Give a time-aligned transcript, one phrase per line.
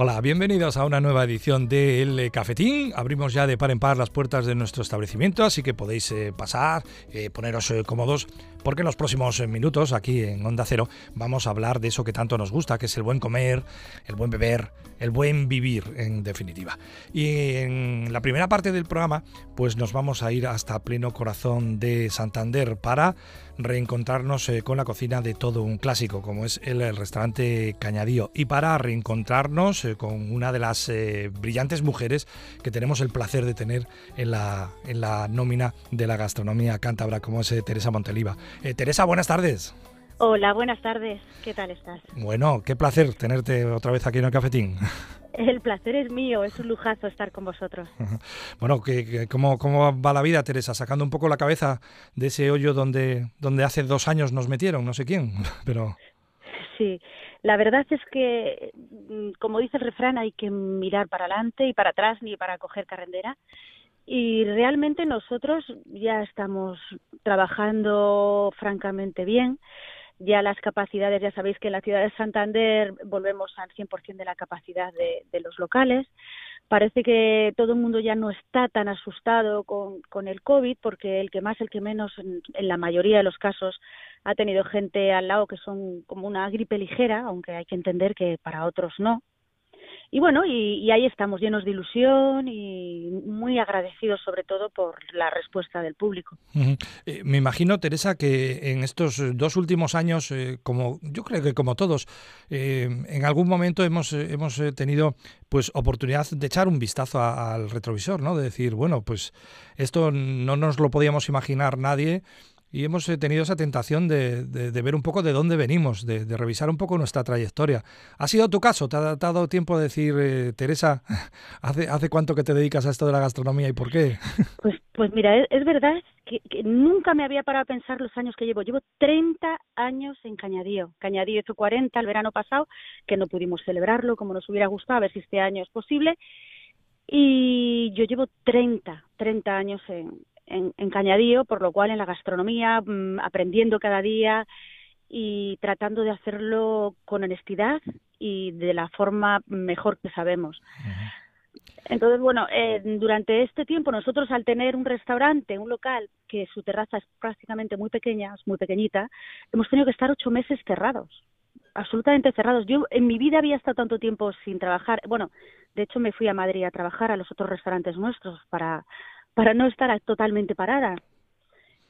[0.00, 2.92] Hola, bienvenidos a una nueva edición de El Cafetín.
[2.94, 6.32] Abrimos ya de par en par las puertas de nuestro establecimiento, así que podéis eh,
[6.32, 8.28] pasar, eh, poneros eh, cómodos,
[8.62, 12.12] porque en los próximos minutos aquí en Onda Cero vamos a hablar de eso que
[12.12, 13.64] tanto nos gusta, que es el buen comer,
[14.06, 16.78] el buen beber, el buen vivir, en definitiva.
[17.12, 19.24] Y en la primera parte del programa,
[19.56, 23.16] pues nos vamos a ir hasta pleno corazón de Santander para
[23.58, 28.78] reencontrarnos con la cocina de todo un clásico, como es el restaurante Cañadío, y para
[28.78, 32.26] reencontrarnos con una de las eh, brillantes mujeres
[32.62, 37.20] que tenemos el placer de tener en la, en la nómina de la gastronomía cántabra,
[37.20, 38.36] como es eh, Teresa Monteliva.
[38.62, 39.74] Eh, Teresa, buenas tardes.
[40.20, 41.20] Hola, buenas tardes.
[41.44, 42.00] ¿Qué tal estás?
[42.16, 44.76] Bueno, qué placer tenerte otra vez aquí en el cafetín.
[45.32, 47.88] El placer es mío, es un lujazo estar con vosotros.
[48.58, 48.82] Bueno,
[49.30, 50.74] cómo, ¿cómo va la vida, Teresa?
[50.74, 51.80] Sacando un poco la cabeza
[52.16, 55.30] de ese hoyo donde, donde hace dos años nos metieron, no sé quién,
[55.64, 55.96] pero...
[56.76, 57.00] Sí,
[57.42, 61.74] la verdad es que, mm, como dice el refrán, hay que mirar para adelante y
[61.74, 63.36] para atrás ni para coger carrendera.
[64.06, 66.78] Y realmente nosotros ya estamos
[67.22, 69.58] trabajando francamente bien.
[70.18, 74.24] Ya las capacidades, ya sabéis que en la ciudad de Santander volvemos al 100% de
[74.24, 76.06] la capacidad de, de los locales.
[76.68, 81.20] Parece que todo el mundo ya no está tan asustado con, con el COVID, porque
[81.20, 83.80] el que más, el que menos, en, la mayoría de los casos,
[84.24, 88.14] ha tenido gente al lado que son como una gripe ligera, aunque hay que entender
[88.14, 89.22] que para otros no
[90.10, 95.28] y bueno, y, ahí estamos llenos de ilusión y muy agradecidos sobre todo por la
[95.28, 96.38] respuesta del público.
[97.04, 101.52] Eh, me imagino, Teresa, que en estos dos últimos años, eh, como yo creo que
[101.52, 102.06] como todos,
[102.48, 105.14] eh, en algún momento hemos, hemos tenido
[105.50, 108.34] pues oportunidad de echar un vistazo al retrovisor, ¿no?
[108.34, 109.34] De decir, bueno, pues
[109.76, 112.22] esto no nos lo podíamos imaginar nadie
[112.70, 116.24] y hemos eh, tenido esa tentación de, de, ver un poco de dónde venimos, de,
[116.36, 117.82] revisar un poco nuestra trayectoria.
[118.18, 118.88] ¿Ha sido tu caso?
[118.88, 121.02] ¿Te ha, dado tiempo de decir, eh, Teresa,
[121.62, 124.16] ¿hace, ¿hace cuánto que te dedicas a esto de la gastronomía y por qué?
[124.60, 125.94] Pues, pues mira, es, verdad
[126.26, 128.62] que, nunca me había parado a pensar los años que llevo.
[128.62, 129.46] Llevo 30
[129.76, 130.90] años en Cañadío.
[130.98, 132.66] Cañadío hizo 40 el verano pasado,
[133.06, 136.18] que no pudimos celebrarlo como nos hubiera gustado, a ver si este año es posible.
[137.06, 140.10] Y yo llevo 30, 30 años en,
[140.48, 144.46] en, Cañadío, por lo cual en la gastronomía, mm, aprendiendo cada día
[145.08, 147.80] y tratando de hacerlo con honestidad
[148.18, 150.60] y de la forma mejor que sabemos.
[151.86, 156.62] Entonces, bueno, eh, durante este tiempo nosotros al tener un restaurante, un local, que su
[156.62, 159.08] terraza es prácticamente muy pequeña, es muy pequeñita,
[159.52, 161.24] hemos tenido que estar ocho meses cerrados,
[161.74, 162.66] absolutamente cerrados.
[162.66, 165.00] Yo en mi vida había estado tanto tiempo sin trabajar.
[165.06, 165.30] Bueno,
[165.74, 168.84] de hecho me fui a Madrid a trabajar a los otros restaurantes nuestros para
[169.38, 170.96] para no estar totalmente parada.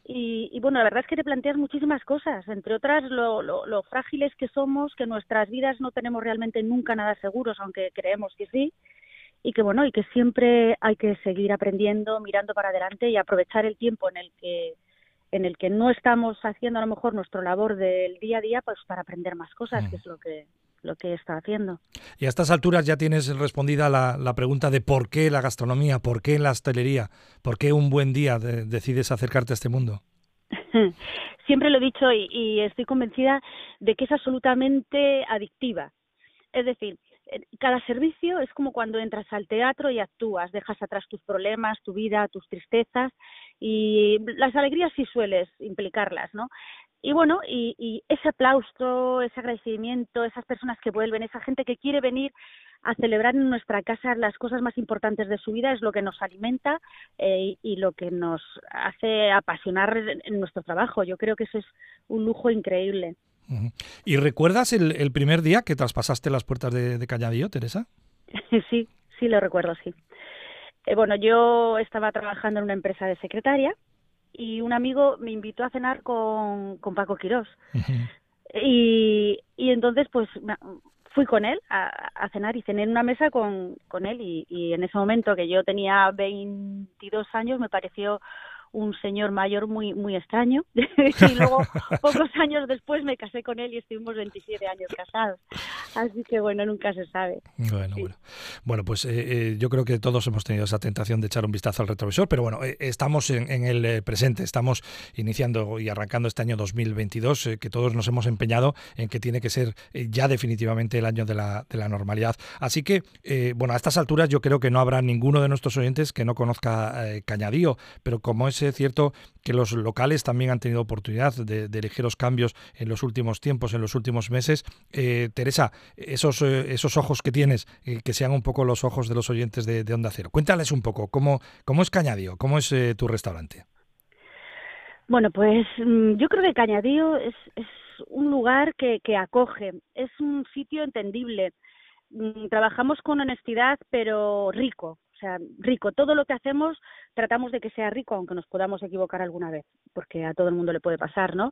[0.04, 3.64] Y, y, bueno, la verdad es que te planteas muchísimas cosas, entre otras lo, lo,
[3.64, 8.34] lo, frágiles que somos, que nuestras vidas no tenemos realmente nunca nada seguros, aunque creemos
[8.36, 8.74] que sí,
[9.42, 13.64] y que bueno, y que siempre hay que seguir aprendiendo, mirando para adelante y aprovechar
[13.64, 14.74] el tiempo en el que
[15.32, 18.60] en el que no estamos haciendo a lo mejor nuestra labor del día a día,
[18.60, 20.46] pues para aprender más cosas, que es lo que
[20.82, 21.80] lo que está haciendo.
[22.18, 25.98] Y a estas alturas ya tienes respondida la, la, pregunta de por qué la gastronomía,
[25.98, 27.10] por qué la hostelería,
[27.42, 30.02] por qué un buen día decides acercarte a este mundo.
[31.46, 33.40] Siempre lo he dicho y, y estoy convencida
[33.80, 35.92] de que es absolutamente adictiva.
[36.52, 36.98] Es decir,
[37.58, 41.92] cada servicio es como cuando entras al teatro y actúas, dejas atrás tus problemas, tu
[41.92, 43.12] vida, tus tristezas
[43.60, 46.48] y las alegrías sí sueles implicarlas, ¿no?
[47.02, 51.76] Y bueno, y, y, ese aplauso, ese agradecimiento, esas personas que vuelven, esa gente que
[51.76, 52.32] quiere venir
[52.82, 56.02] a celebrar en nuestra casa las cosas más importantes de su vida es lo que
[56.02, 56.80] nos alimenta
[57.18, 61.04] eh, y lo que nos hace apasionar en nuestro trabajo.
[61.04, 61.66] Yo creo que eso es
[62.08, 63.16] un lujo increíble.
[64.04, 67.86] ¿Y recuerdas el, el primer día que traspasaste las puertas de, de Cañadillo, Teresa?
[68.70, 68.88] sí,
[69.18, 69.94] sí lo recuerdo, sí.
[70.86, 73.74] Eh, bueno, yo estaba trabajando en una empresa de secretaria
[74.32, 77.48] y un amigo me invitó a cenar con, con Paco Quirós.
[78.62, 80.28] y, y entonces, pues
[81.14, 84.46] fui con él a, a, cenar y cené en una mesa con, con él y,
[84.48, 88.20] y en ese momento que yo tenía 22 años me pareció
[88.72, 90.62] un señor mayor muy muy extraño.
[91.28, 91.58] Y luego
[92.02, 95.40] pocos años después me casé con él y estuvimos 27 años casados.
[95.94, 97.40] Así que bueno nunca se sabe.
[97.56, 98.16] Bueno bueno.
[98.64, 99.10] Bueno pues eh,
[99.52, 102.28] eh, yo creo que todos hemos tenido esa tentación de echar un vistazo al retrovisor
[102.28, 104.42] pero bueno eh, estamos en, en, el eh, presente.
[104.42, 104.82] Estamos
[105.14, 109.40] iniciando y arrancando este año 2022 eh, que todos nos hemos empeñado en que tiene
[109.40, 112.36] que ser ya definitivamente el año de la, de la normalidad.
[112.60, 113.02] Así que
[113.54, 116.34] bueno a estas alturas yo creo que no habrá ninguno de nuestros oyentes que no
[116.34, 116.94] conozca
[117.24, 119.12] Cañadío pero como es cierto
[119.42, 123.74] que los locales también han tenido oportunidad de, de ligeros cambios en los últimos tiempos,
[123.74, 124.64] en los últimos meses.
[124.92, 127.66] Eh, Teresa, esos, eh, esos ojos que tienes,
[128.04, 130.30] que sean un poco los ojos de los oyentes de, Onda Cero.
[130.30, 132.36] Cuéntales un poco, ¿cómo, cómo es Cañadío?
[132.36, 133.64] ¿Cómo es tu restaurante?
[135.08, 137.34] Bueno, pues mm, yo creo que Cañadío es,
[138.06, 141.52] un lugar que, que acoge, es un sitio entendible.
[142.10, 145.90] Mm, trabajamos con honestidad, pero rico, o sea, rico.
[145.92, 146.78] Todo lo que hacemos
[147.14, 150.54] tratamos de que sea rico, aunque nos podamos equivocar alguna vez, porque a todo el
[150.54, 151.50] mundo le puede pasar, ¿no?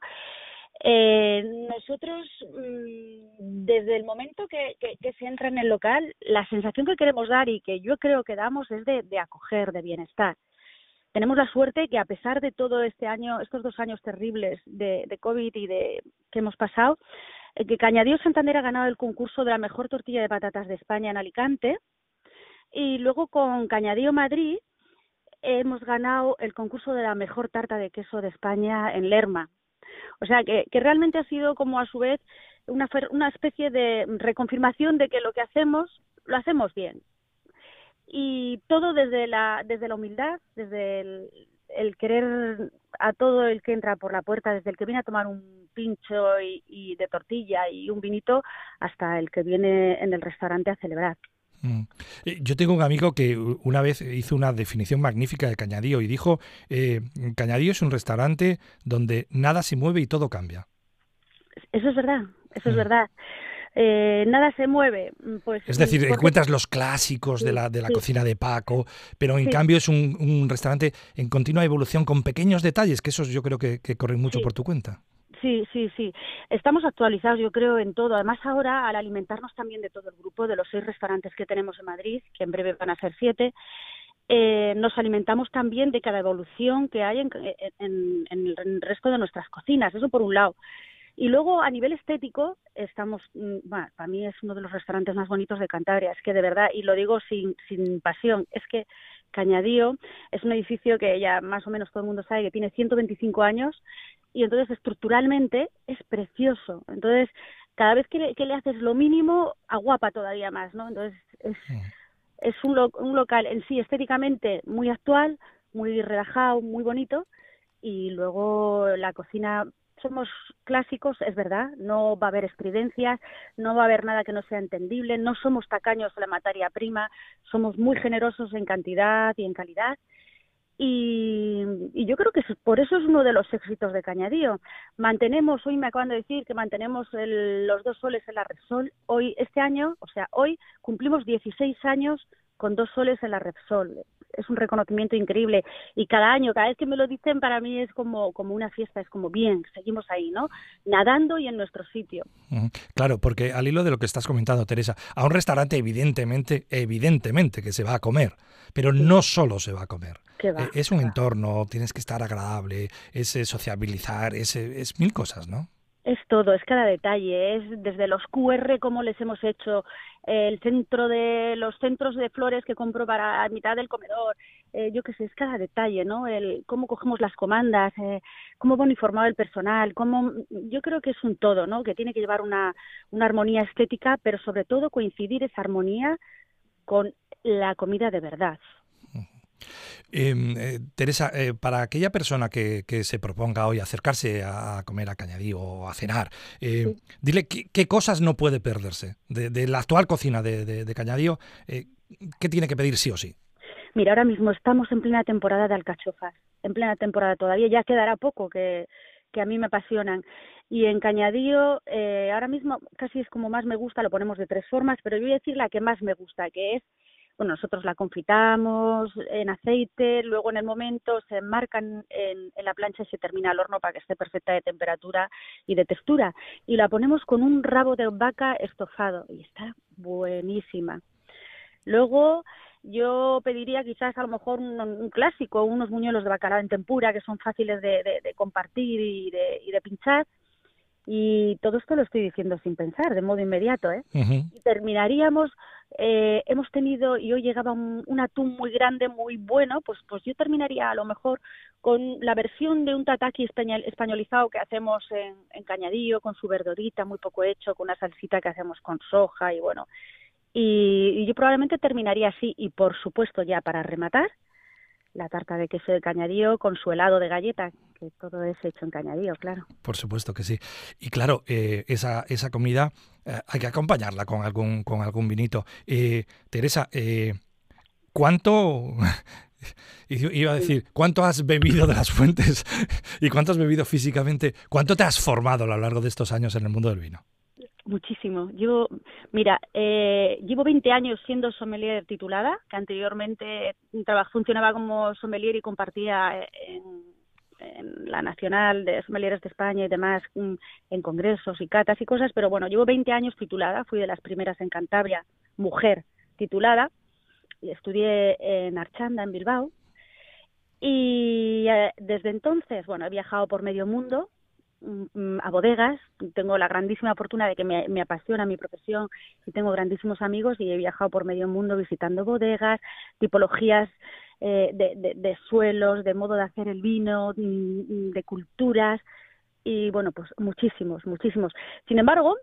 [0.84, 6.86] Eh, nosotros, mm, desde el momento que, que, se entra en el local, la sensación
[6.86, 10.36] que queremos dar y que yo creo que damos es de, acoger, de bienestar
[11.12, 15.04] tenemos la suerte que a pesar de todo este año, estos dos años terribles de,
[15.06, 16.98] de COVID y de que hemos pasado,
[17.54, 20.74] eh, que Cañadío Santander ha ganado el concurso de la mejor tortilla de patatas de
[20.74, 21.78] España en Alicante
[22.76, 24.58] y luego con Cañadío Madrid
[25.40, 29.48] hemos ganado el concurso de la mejor tarta de queso de España en Lerma.
[30.20, 32.20] O sea que, que realmente ha sido como a su vez
[32.66, 32.86] una,
[33.28, 37.00] especie de reconfirmación de que lo que hacemos lo hacemos bien
[38.06, 41.00] y todo desde la desde la humildad desde
[41.68, 45.04] el, querer a todo el que entra por la puerta desde el que viene a
[45.04, 48.42] tomar un pincho y, de tortilla y un vinito
[48.80, 51.16] hasta el que viene en el restaurante a celebrar
[52.24, 56.40] yo tengo un amigo que una vez hizo una definición magnífica de Cañadío y dijo,
[56.68, 57.02] eh,
[57.36, 60.66] Cañadío es un restaurante donde nada se mueve y todo cambia.
[61.72, 62.22] Eso es verdad,
[62.54, 62.78] eso es mm.
[62.78, 63.10] verdad.
[63.78, 65.12] Eh, nada se mueve.
[65.22, 68.86] Mm, pues, es decir, encuentras los clásicos de la, de la cocina de Paco,
[69.18, 73.28] pero en cambio es un, un, restaurante en continua evolución con pequeños detalles, que esos
[73.28, 75.02] yo creo que, que corren mucho por tu cuenta.
[75.46, 76.12] Sí, sí, sí.
[76.50, 78.16] Estamos actualizados, yo creo, en todo.
[78.16, 81.78] Además, ahora, al alimentarnos también de todo el grupo, de los seis restaurantes que tenemos
[81.78, 83.54] en Madrid, que en breve van a ser siete,
[84.28, 87.30] eh, nos alimentamos también de cada evolución que hay en,
[88.28, 89.94] el resto de nuestras cocinas.
[89.94, 90.56] Eso por un lado.
[91.14, 95.14] Y luego, a nivel estético, estamos, bueno, mm, para mí es uno de los restaurantes
[95.14, 98.66] más bonitos de Cantabria, es que de verdad, y lo digo sin, sin pasión, es
[98.66, 98.84] que
[99.30, 99.96] Cañadío
[100.32, 103.42] es un edificio que ya más o menos todo el mundo sabe que tiene 125
[103.42, 103.82] años
[104.32, 106.84] y entonces estructuralmente es precioso.
[106.88, 107.28] Entonces,
[107.74, 110.88] cada vez que le, que le haces lo mínimo, aguapa todavía más, ¿no?
[110.88, 111.56] Entonces, es,
[112.38, 115.38] es un, un local en sí estéticamente muy actual,
[115.72, 117.26] muy relajado, muy bonito
[117.82, 119.64] y luego la cocina
[120.02, 120.28] somos
[120.64, 123.18] clásicos, es verdad, no va a haber estridencias,
[123.56, 126.70] no va a haber nada que no sea entendible, no somos tacaños en la materia
[126.70, 127.10] prima,
[127.50, 129.96] somos muy generosos en cantidad y en calidad.
[130.78, 131.64] Y,
[132.06, 134.60] yo creo que por eso es uno de los éxitos de Cañadío.
[134.96, 138.92] Mantenemos, hoy me acaban de decir que mantenemos los dos soles en la Repsol.
[139.06, 142.26] Hoy, este año, o sea, hoy cumplimos 16 años
[142.56, 145.64] con dos soles en la Repsol es un reconocimiento increíble
[145.94, 148.70] y cada año, cada vez que me lo dicen, para mí es como, como una
[148.70, 150.48] fiesta, es como bien, seguimos ahí, ¿no?
[150.84, 152.24] Nadando y en nuestro sitio.
[152.94, 157.62] Claro, porque al hilo de lo que estás comentando, Teresa, a un restaurante evidentemente, evidentemente
[157.62, 158.32] que se va a comer,
[158.72, 160.20] pero no solo se va a comer.
[160.42, 165.12] E, es un entorno, tienes que estar agradable, es eh, sociabilizar, es, eh, es mil
[165.12, 165.68] cosas, ¿no?
[166.06, 169.84] Es todo, es cada detalle, es desde los QR como les hemos hecho,
[170.22, 174.36] el centro de los centros de flores que compro para mitad del comedor,
[174.72, 176.28] eh, yo qué sé, es cada detalle, ¿no?
[176.28, 178.20] El cómo cogemos las comandas, eh,
[178.56, 181.82] cómo va uniformado el personal, cómo yo creo que es un todo, ¿no?
[181.82, 182.72] Que tiene que llevar una,
[183.10, 186.18] una armonía estética, pero sobre todo coincidir esa armonía
[186.84, 188.60] con la comida de verdad.
[190.12, 195.16] Em, eh, Teresa, eh, para aquella persona que, se proponga hoy acercarse a comer a
[195.16, 196.28] Cañadí o a cenar,
[196.60, 202.48] eh, dile qué, cosas no puede perderse de, la actual cocina de, de, Cañadío, ¿qué
[202.48, 203.34] tiene que pedir sí o sí?
[203.94, 208.16] Mira, ahora mismo estamos en plena temporada de alcachofas, en plena temporada todavía, ya quedará
[208.16, 208.86] poco que,
[209.32, 210.22] que a mí me apasionan.
[210.68, 211.80] Y en Cañadío,
[212.32, 215.22] ahora mismo casi es como más me gusta, lo ponemos de tres formas, pero yo
[215.22, 216.82] voy a decir la que más me gusta, que es
[217.38, 223.02] bueno, nosotros la confitamos en aceite, luego en el momento se enmarcan en, la plancha
[223.02, 225.30] y se termina al horno para que esté perfecta de temperatura
[225.66, 226.34] y de textura.
[226.66, 231.00] Y la ponemos con un rabo de vaca estofado y está buenísima.
[231.84, 232.44] Luego
[232.82, 237.20] yo pediría quizás a lo mejor un, clásico, unos muñuelos de bacalao en tempura que
[237.20, 240.26] son fáciles de, de compartir y de, y de pinchar
[241.06, 243.92] y todo esto lo estoy diciendo sin pensar, de modo inmediato.
[243.92, 244.02] ¿eh?
[244.12, 245.52] Y terminaríamos,
[245.98, 250.34] eh, hemos tenido, y hoy llegaba un, atún muy grande, muy bueno, pues, pues yo
[250.34, 251.40] terminaría a lo mejor
[251.80, 253.46] con la versión de un tataki
[253.86, 258.40] españolizado que hacemos en, en Cañadillo, con su verdorita muy poco hecho, con una salsita
[258.40, 259.86] que hacemos con soja y bueno.
[260.52, 262.52] Y, y yo probablemente terminaría así.
[262.56, 264.28] Y por supuesto, ya para rematar,
[265.16, 268.84] la tarta de queso de cañadío con su helado de galleta, que todo es hecho
[268.84, 269.66] en cañadío, claro.
[269.82, 270.58] Por supuesto que sí.
[271.00, 272.92] Y claro, eh, esa, esa comida
[273.24, 275.64] eh, hay que acompañarla con algún, con algún vinito.
[275.86, 276.88] Eh, Teresa,
[278.12, 278.94] ¿cuánto...
[280.08, 282.64] Iba a decir, ¿cuánto has bebido de las fuentes
[283.20, 284.54] y cuánto has bebido físicamente?
[284.68, 287.24] ¿Cuánto te has formado a lo largo de estos años en el mundo del vino?
[287.86, 288.50] Muchísimo.
[288.50, 288.88] Llevo,
[289.30, 293.76] mira, eh, llevo 20 años siendo sommelier titulada, que anteriormente
[294.32, 297.14] funcionaba como sommelier y compartía en,
[298.06, 300.54] la Nacional de Sommeliers de España y demás mm,
[300.90, 304.20] en congresos y catas y cosas, pero bueno, llevo 20 años titulada, fui de las
[304.20, 305.24] primeras en Cantabria,
[305.56, 306.04] mujer
[306.36, 306.90] titulada,
[307.62, 309.70] y estudié en Archanda, en Bilbao,
[310.80, 314.35] y eh, desde entonces, bueno, he viajado por medio mundo, Mm,
[315.42, 316.00] a bodegas.
[316.34, 319.08] Tengo la grandísima fortuna de que me, apasiona mi profesión
[319.46, 322.80] y tengo grandísimos amigos y he viajado por medio mundo visitando bodegas,
[323.18, 323.88] tipologías
[324.40, 329.00] eh, de, suelos, de modo de hacer el vino, mm, mm, de culturas
[329.64, 331.52] y bueno, pues muchísimos, muchísimos.
[331.88, 332.36] Sin embargo,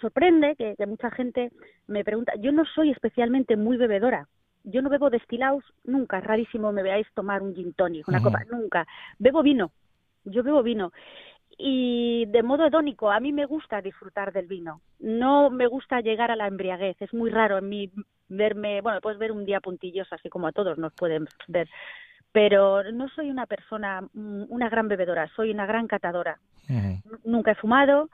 [0.00, 1.50] sorprende que, mucha gente
[1.86, 4.28] me pregunta, yo no soy especialmente muy bebedora,
[4.64, 8.86] yo no bebo destilados nunca, rarísimo me veáis tomar un gin tonic, una copa, nunca.
[9.18, 9.70] Bebo vino,
[10.24, 10.92] yo bebo vino
[11.58, 14.82] y de modo hedónico, a mí me gusta disfrutar del vino.
[14.98, 17.00] No me gusta llegar a la embriaguez.
[17.00, 17.90] Es muy raro en mí
[18.28, 21.68] verme, bueno, puedes ver un día puntilloso, así como a todos nos pueden ver.
[22.32, 26.38] Pero no soy una persona, mm, una gran bebedora, soy una gran catadora.
[27.24, 28.10] Nunca he fumado.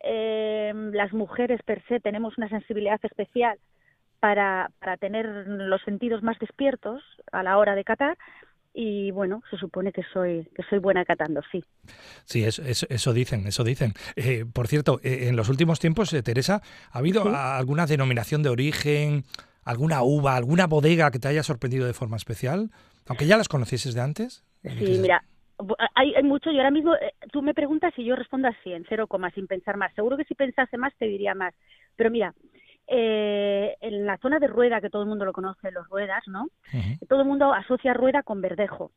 [0.00, 3.58] Eh, las mujeres per se tenemos una sensibilidad especial
[4.18, 8.18] para, para tener los sentidos más despiertos a la hora de catar
[8.74, 11.62] y bueno, se supone que soy que soy buena catando, sí.
[12.24, 13.92] Sí, eso, eso, dicen, eso dicen.
[14.16, 18.48] Eh, por cierto, eh, en los últimos tiempos, eh, Teresa, ¿ha habido alguna denominación de
[18.48, 19.24] origen,
[19.64, 22.70] alguna uva, alguna bodega que te haya sorprendido de forma especial?
[23.06, 24.44] Aunque ya las conocieses de antes.
[24.62, 25.22] Sí, mira,
[25.94, 26.94] hay, hay mucho y ahora mismo
[27.32, 29.92] tú me preguntas y yo respondo así, en cero coma, sin pensar más.
[29.94, 31.52] Seguro que si pensase más te diría más.
[31.96, 32.34] Pero mira,
[32.94, 36.48] eh, en la zona de Rueda, que todo el mundo lo conoce, los Ruedas, ¿no?
[37.08, 38.90] Todo el mundo asocia Rueda con verdejo,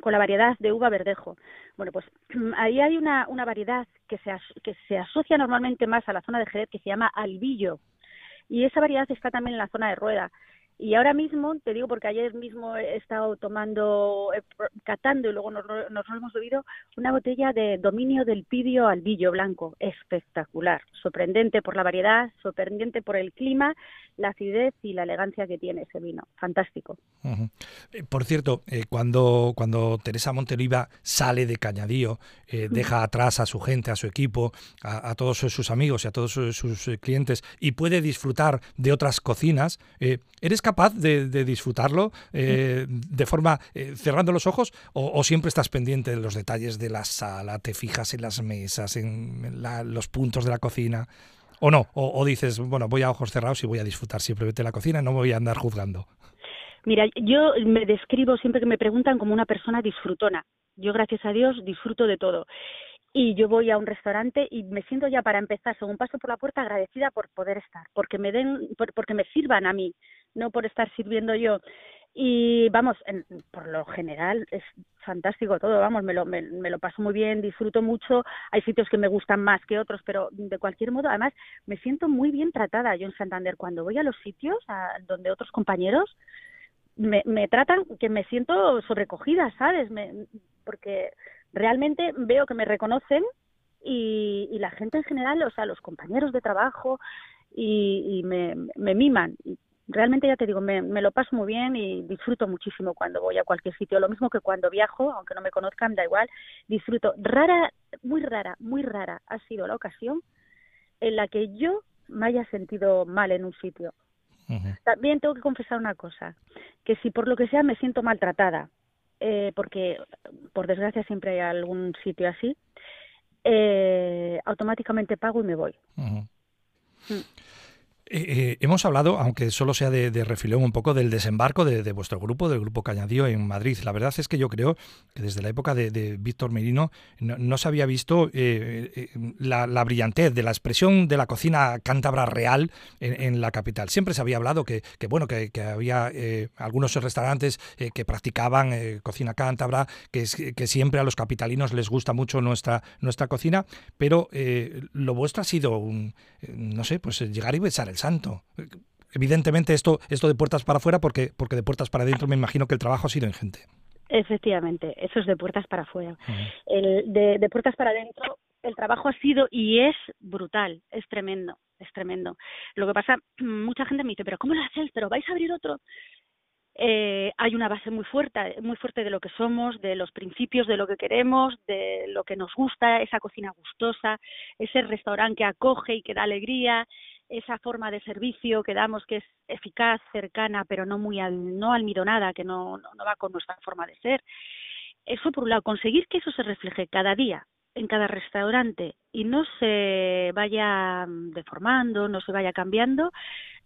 [0.00, 1.36] con la variedad de uva verdejo.
[1.76, 2.04] Bueno, pues
[2.56, 6.40] ahí hay una, una variedad que se, que se asocia normalmente más a la zona
[6.40, 7.78] de Jerez que se llama albillo.
[8.48, 10.32] Y esa variedad está también en la zona de Rueda.
[10.82, 14.40] Y ahora mismo, te digo porque ayer mismo he estado tomando, eh,
[14.82, 16.64] catando y luego nos, nos lo hemos bebido,
[16.96, 19.76] una botella de dominio del pidio albillo blanco.
[19.78, 23.74] Espectacular, sorprendente por la variedad, sorprendente por el clima,
[24.16, 26.26] la acidez y la elegancia que tiene ese vino.
[26.36, 26.96] Fantástico.
[27.92, 32.18] Eh, por cierto, eh, cuando, cuando Teresa Monteliva sale de Cañadío,
[32.70, 36.32] deja atrás a su gente, a su equipo, a, todos sus amigos y a todos
[36.32, 43.26] sus, clientes y puede disfrutar de otras cocinas, ¿eres capaz capaz de, disfrutarlo eh, de
[43.26, 47.58] forma eh, cerrando los ojos o, siempre estás pendiente de los detalles de la sala,
[47.58, 51.06] te fijas en las mesas, en los puntos de la cocina?
[51.60, 51.86] ¿O no?
[51.94, 55.12] O, dices, bueno, voy a ojos cerrados y voy a disfrutar simplemente la cocina, no
[55.12, 56.06] voy a andar juzgando?
[56.86, 60.44] Mira, yo me describo siempre que me preguntan como una persona disfrutona.
[60.76, 62.46] Yo, gracias a Dios, disfruto de todo
[63.12, 66.30] y yo voy a un restaurante y me siento ya para empezar, según paso por
[66.30, 69.92] la puerta, agradecida por poder estar, porque me den, porque me sirvan a mí,
[70.34, 71.58] no por estar sirviendo yo.
[72.12, 72.96] Y vamos,
[73.52, 74.64] por lo general es
[75.04, 78.98] fantástico todo, vamos, me lo, me, lo paso muy bien, disfruto mucho, hay sitios que
[78.98, 81.32] me gustan más que otros, pero de cualquier modo, además,
[81.66, 83.56] me siento muy bien tratada yo en Santander.
[83.56, 84.58] Cuando voy a los sitios
[85.06, 86.16] donde otros compañeros
[86.96, 89.90] me, me tratan que me siento sobrecogida, ¿sabes?
[89.90, 90.26] Me,
[90.64, 91.10] porque
[91.52, 93.24] realmente veo que me reconocen
[93.82, 97.00] y, y, la gente en general, o sea, los compañeros de trabajo
[97.54, 99.36] y, me, me, miman.
[99.92, 103.38] Realmente ya te digo, me, me, lo paso muy bien y disfruto muchísimo cuando voy
[103.38, 103.98] a cualquier sitio.
[103.98, 106.28] Lo mismo que cuando viajo, aunque no me conozcan, da igual,
[106.68, 107.14] disfruto.
[107.18, 110.22] Rara, muy rara, muy rara ha sido la ocasión
[111.00, 113.92] en la que yo me haya sentido mal en un sitio.
[114.84, 116.34] También tengo que confesar una cosa,
[116.84, 118.68] que si por lo que sea me siento maltratada,
[119.20, 119.96] eh, porque
[120.52, 122.56] por desgracia siempre hay algún sitio así,
[123.44, 125.74] eh, automáticamente pago y me voy.
[127.10, 127.22] Eh,
[128.12, 132.48] eh, hemos hablado, aunque solo sea de, de un poco del desembarco de, vuestro grupo,
[132.48, 133.78] del grupo Cañadío en Madrid.
[133.84, 134.76] La verdad es que yo creo
[135.14, 136.90] que desde la época de, Víctor Merino
[137.20, 142.72] no, se había visto eh, la, brillantez de la expresión de la cocina cántabra real
[142.98, 143.88] en, la capital.
[143.90, 146.10] Siempre se había hablado que, bueno que, había
[146.56, 147.60] algunos restaurantes
[147.94, 150.26] que practicaban cocina cántabra, que,
[150.56, 153.66] que siempre a los capitalinos les gusta mucho nuestra, nuestra cocina,
[153.98, 154.28] pero
[154.92, 156.14] lo vuestro ha sido un,
[156.48, 158.42] no sé, pues llegar y besar el santo.
[159.12, 162.66] Evidentemente esto, esto de puertas para afuera, porque, porque de puertas para adentro me imagino
[162.66, 163.60] que el trabajo ha sido ingente.
[164.08, 166.16] Efectivamente, eso es de puertas para afuera.
[166.66, 171.58] el, de, de puertas para adentro, el trabajo ha sido y es brutal, es tremendo,
[171.78, 172.36] es tremendo.
[172.74, 174.90] Lo que pasa, mucha gente me dice, pero ¿cómo lo hacéis?
[174.92, 175.78] ¿Pero vais a abrir otro?
[176.76, 180.66] Eh, hay una base muy fuerte, muy fuerte de lo que somos, de los principios
[180.66, 184.18] de lo que queremos, de lo que nos gusta, esa cocina gustosa,
[184.58, 186.86] ese restaurante que acoge y que da alegría,
[187.30, 191.72] esa forma de servicio que damos que es eficaz, cercana, pero no muy al, no
[191.72, 194.22] almidonada, que no, no, no va con nuestra forma de ser.
[195.06, 199.24] Eso por un lado, conseguir que eso se refleje cada día en cada restaurante y
[199.24, 203.12] no se vaya deformando, no se vaya cambiando,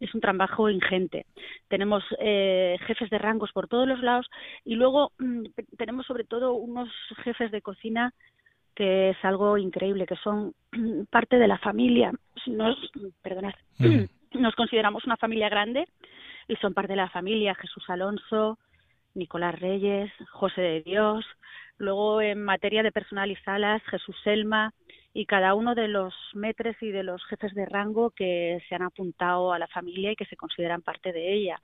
[0.01, 1.27] es un trabajo ingente.
[1.69, 4.29] Tenemos eh, jefes de rangos por todos los lados
[4.65, 5.45] y luego mm,
[5.79, 6.91] tenemos sobre todo unos
[7.25, 8.13] jefes de cocina
[8.75, 10.55] que es algo increíble, que son
[11.11, 12.13] parte de la familia.
[12.47, 12.77] Nos,
[13.23, 13.55] perdonad,
[14.33, 15.87] nos consideramos una familia grande
[16.49, 17.55] y son parte de la familia.
[17.55, 18.59] Jesús Alonso,
[19.15, 21.25] Nicolás Reyes, José de Dios,
[21.79, 24.73] luego en materia de personal y salas, Jesús Selma
[25.13, 28.83] y cada uno de los metres y de los jefes de rango que se han
[28.83, 31.61] apuntado a la familia y que se consideran parte de ella.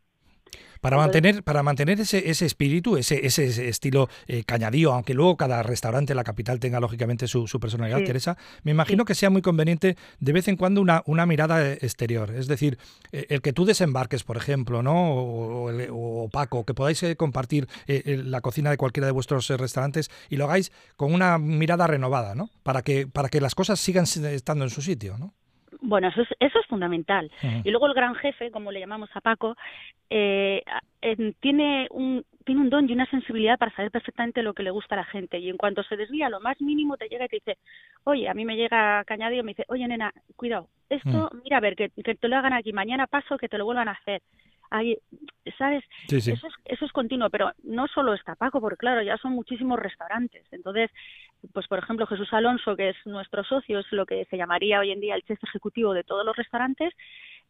[0.80, 5.62] Para mantener, para mantener ese, ese espíritu, ese, ese estilo eh, cañadío, aunque luego cada
[5.62, 9.96] restaurante en la capital tenga lógicamente su, personalidad, Teresa, me imagino que sea muy conveniente
[10.20, 12.34] de vez en cuando una, una mirada exterior.
[12.34, 12.78] Es decir,
[13.12, 15.14] eh, el que tú desembarques, por ejemplo, ¿no?
[15.14, 20.44] O, Paco, que podáis eh, compartir la cocina de cualquiera de vuestros restaurantes y lo
[20.44, 22.50] hagáis con una mirada renovada, ¿no?
[22.62, 25.34] Para que, para que las cosas sigan estando en su sitio, ¿no?
[25.82, 27.30] Bueno, eso es, eso es fundamental.
[27.64, 29.56] Y luego el gran jefe, como le llamamos a Paco,
[30.10, 30.62] eh,
[31.40, 34.94] tiene un tiene un don y una sensibilidad para saber perfectamente lo que le gusta
[34.94, 35.38] a la gente.
[35.38, 37.58] Y en cuanto se desvía lo más mínimo, te llega y te dice,
[38.04, 41.76] oye, a mí me llega Cañadillo, me dice, oye, nena, cuidado, esto, mira, a ver,
[41.76, 44.22] que, que te lo hagan aquí, mañana paso, que te lo vuelvan a hacer.
[44.70, 44.96] Ahí,
[45.58, 45.84] ¿sabes?
[46.08, 49.78] Eso, es, eso es continuo, pero no solo está Paco, porque claro, ya son muchísimos
[49.78, 50.46] restaurantes.
[50.52, 50.90] Entonces,
[51.52, 54.92] pues por ejemplo, Jesús Alonso, que es nuestro socio, es lo que se llamaría hoy
[54.92, 56.94] en día el chef ejecutivo de todos los restaurantes,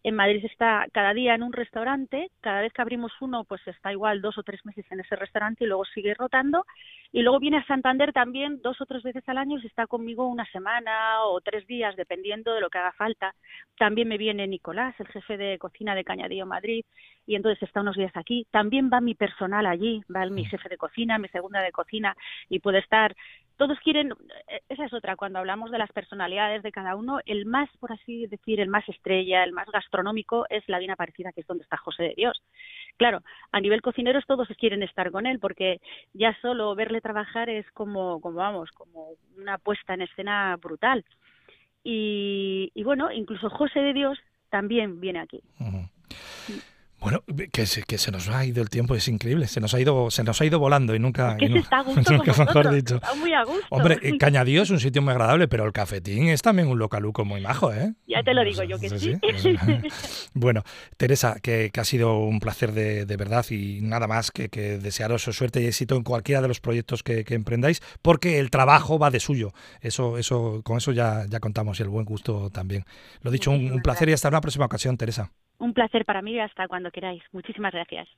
[0.02, 3.92] en Madrid está cada día en un restaurante, cada vez que abrimos uno, pues está
[3.92, 6.64] igual dos o tres meses en ese restaurante y luego sigue rotando.
[7.12, 10.26] Y luego viene a Santander también dos o tres veces al año y está conmigo
[10.26, 13.34] una semana o tres días, dependiendo de lo que haga falta.
[13.76, 16.84] También me viene Nicolás, el jefe de cocina de Cañadío Madrid,
[17.26, 18.46] y entonces está unos días aquí.
[18.50, 22.16] También va mi personal allí, va mi jefe de cocina, mi segunda de cocina,
[22.48, 23.14] y puede estar
[23.60, 24.14] todos quieren,
[24.48, 27.92] eh, esa es otra, cuando hablamos de las personalidades de cada uno, el más, por
[27.92, 31.64] así decir, el más estrella, el más gastronómico es la bien aparecida, que es donde
[31.64, 32.42] está José de Dios.
[32.96, 33.20] Claro,
[33.52, 35.78] a nivel cocineros todos quieren estar con él, porque
[36.14, 41.04] ya solo verle trabajar es como, como vamos, como una puesta en escena brutal.
[41.84, 44.18] Y, bueno, incluso José de Dios
[44.48, 45.42] también viene aquí.
[47.00, 49.48] Bueno, que se, que se nos ha ido el tiempo, es increíble.
[49.48, 51.36] Se nos ha ido, se nos ha ido volando y nunca.
[51.40, 52.96] Es que está a gusto mejor dicho.
[52.96, 53.66] Está muy a gusto.
[53.70, 57.40] Hombre, Cañadío es un sitio muy agradable, pero el cafetín es también un localuco muy
[57.40, 57.94] majo, ¿eh?
[58.06, 59.18] Ya te lo digo yo que sí.
[60.34, 60.62] bueno,
[60.98, 65.62] Teresa, que, ha sido un placer de, verdad y nada más que, que, desearos suerte
[65.62, 69.52] y éxito en cualquiera de los proyectos que, emprendáis, porque el trabajo va de suyo.
[69.80, 72.84] Eso, eso, con eso ya, ya contamos y el buen gusto también.
[73.22, 75.30] Lo dicho, un placer y hasta una próxima ocasión, Teresa.
[75.60, 77.22] Un placer para mí hasta cuando queráis.
[77.32, 78.08] Muchísimas gracias.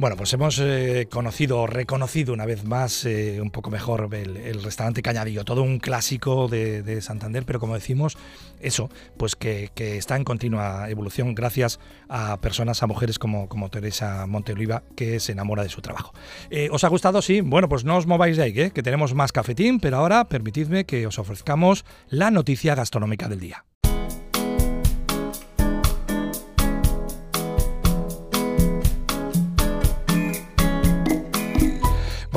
[0.00, 5.02] Bueno, pues hemos eh, conocido, reconocido una vez más eh, un poco mejor el, restaurante
[5.02, 8.16] Cañadillo, todo un clásico de, Santander, pero como decimos,
[8.60, 14.84] eso, pues que, está en continua evolución gracias a personas, a mujeres como, Teresa Monteoliva,
[14.94, 16.12] que se enamora de su trabajo.
[16.48, 17.20] Eh, ¿Os ha gustado?
[17.20, 17.40] Sí.
[17.40, 21.08] Bueno, pues no os mováis de ahí, que tenemos más cafetín, pero ahora permitidme que
[21.08, 23.64] os ofrezcamos la noticia gastronómica del día.